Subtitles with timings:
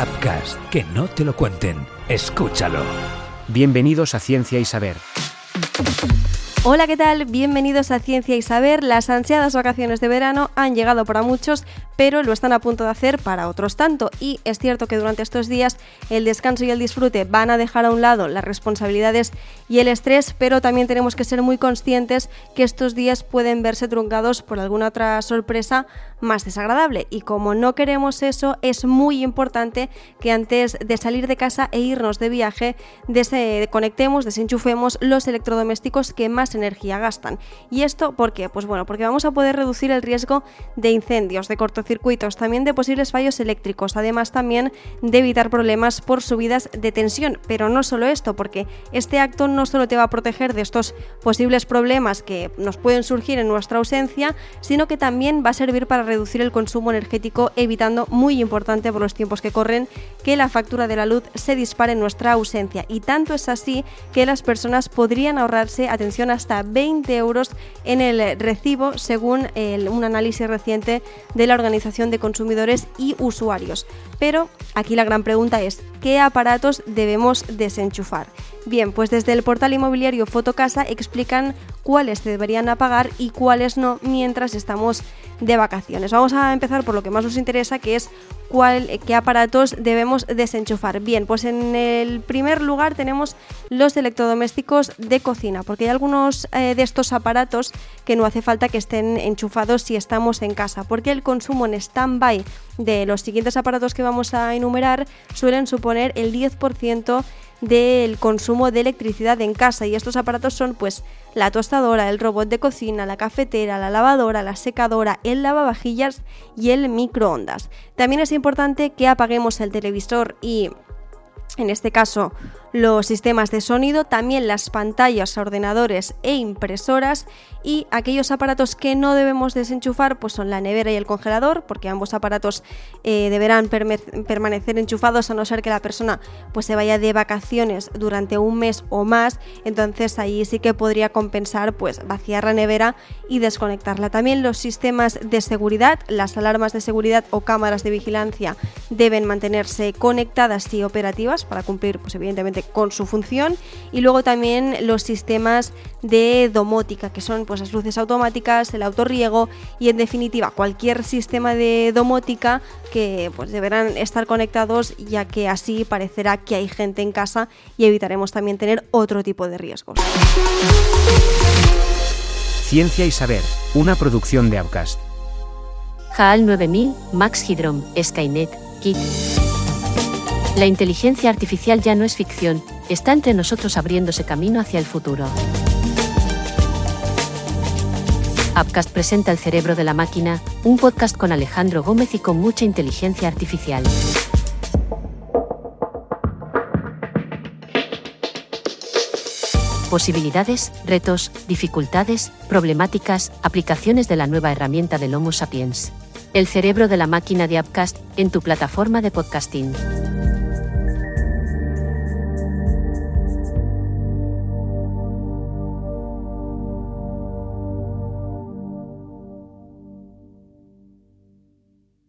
[0.00, 1.84] Upcast, que no te lo cuenten.
[2.08, 2.84] Escúchalo.
[3.48, 4.96] Bienvenidos a Ciencia y Saber.
[6.62, 7.24] Hola, ¿qué tal?
[7.24, 8.84] Bienvenidos a Ciencia y Saber.
[8.84, 11.64] Las ansiadas vacaciones de verano han llegado para muchos,
[11.98, 14.08] pero lo están a punto de hacer para otros tanto.
[14.20, 15.78] Y es cierto que durante estos días
[16.10, 19.32] el descanso y el disfrute van a dejar a un lado las responsabilidades
[19.68, 23.88] y el estrés, pero también tenemos que ser muy conscientes que estos días pueden verse
[23.88, 25.88] truncados por alguna otra sorpresa
[26.20, 27.08] más desagradable.
[27.10, 29.90] Y como no queremos eso, es muy importante
[30.20, 32.76] que antes de salir de casa e irnos de viaje,
[33.08, 37.40] desconectemos, desenchufemos los electrodomésticos que más energía gastan.
[37.72, 38.48] ¿Y esto por qué?
[38.48, 40.44] Pues bueno, porque vamos a poder reducir el riesgo
[40.76, 46.00] de incendios, de cortocircuitos circuitos, también de posibles fallos eléctricos, además también de evitar problemas
[46.00, 47.40] por subidas de tensión.
[47.48, 50.94] Pero no solo esto, porque este acto no solo te va a proteger de estos
[51.22, 55.86] posibles problemas que nos pueden surgir en nuestra ausencia, sino que también va a servir
[55.86, 59.88] para reducir el consumo energético, evitando, muy importante por los tiempos que corren,
[60.22, 62.84] que la factura de la luz se dispare en nuestra ausencia.
[62.86, 67.52] Y tanto es así que las personas podrían ahorrarse, atención, hasta 20 euros
[67.84, 71.02] en el recibo, según un análisis reciente
[71.34, 71.77] de la organización
[72.10, 73.86] de Consumidores y Usuarios.
[74.18, 78.26] Pero aquí la gran pregunta es, ¿qué aparatos debemos desenchufar?
[78.66, 83.98] Bien, pues desde el portal inmobiliario Fotocasa explican cuáles se deberían apagar y cuáles no
[84.02, 85.02] mientras estamos
[85.40, 86.12] de vacaciones.
[86.12, 88.10] Vamos a empezar por lo que más nos interesa, que es
[88.48, 91.00] cuál, qué aparatos debemos desenchufar.
[91.00, 93.36] Bien, pues en el primer lugar tenemos
[93.70, 97.72] los electrodomésticos de cocina, porque hay algunos eh, de estos aparatos
[98.04, 101.74] que no hace falta que estén enchufados si estamos en casa, porque el consumo en
[101.74, 102.44] stand-by
[102.78, 107.24] de los siguientes aparatos que vamos a enumerar suelen suponer el 10%
[107.60, 111.02] del consumo de electricidad en casa y estos aparatos son pues
[111.34, 116.22] la tostadora, el robot de cocina, la cafetera, la lavadora, la secadora, el lavavajillas
[116.56, 117.70] y el microondas.
[117.96, 120.70] También es importante que apaguemos el televisor y
[121.56, 122.32] en este caso
[122.72, 127.26] los sistemas de sonido, también las pantallas, ordenadores e impresoras
[127.64, 131.88] y aquellos aparatos que no debemos desenchufar pues son la nevera y el congelador porque
[131.88, 132.62] ambos aparatos
[133.04, 136.20] eh, deberán permanecer enchufados a no ser que la persona
[136.52, 139.40] pues se vaya de vacaciones durante un mes o más.
[139.64, 142.96] Entonces ahí sí que podría compensar pues vaciar la nevera
[143.28, 144.10] y desconectarla.
[144.10, 148.56] También los sistemas de seguridad las alarmas de seguridad o cámaras de vigilancia
[148.90, 153.56] deben mantenerse conectadas y operativas para cumplir pues evidentemente con su función
[153.92, 159.48] y luego también los sistemas de domótica que son pues las luces automáticas, el autorriego
[159.78, 165.84] y en definitiva cualquier sistema de domótica que pues deberán estar conectados ya que así
[165.84, 169.98] parecerá que hay gente en casa y evitaremos también tener otro tipo de riesgos.
[172.68, 173.42] Ciencia y Saber,
[173.74, 175.00] una producción de Outcast.
[176.18, 178.50] HAL 9000, Max Hydrom, Skynet,
[178.82, 178.96] Kit.
[180.58, 185.24] La inteligencia artificial ya no es ficción, está entre nosotros abriéndose camino hacia el futuro.
[188.60, 192.64] Upcast presenta El cerebro de la máquina, un podcast con Alejandro Gómez y con mucha
[192.64, 193.84] inteligencia artificial.
[199.90, 205.92] Posibilidades, retos, dificultades, problemáticas, aplicaciones de la nueva herramienta del Homo sapiens.
[206.34, 209.72] El cerebro de la máquina de Upcast, en tu plataforma de podcasting.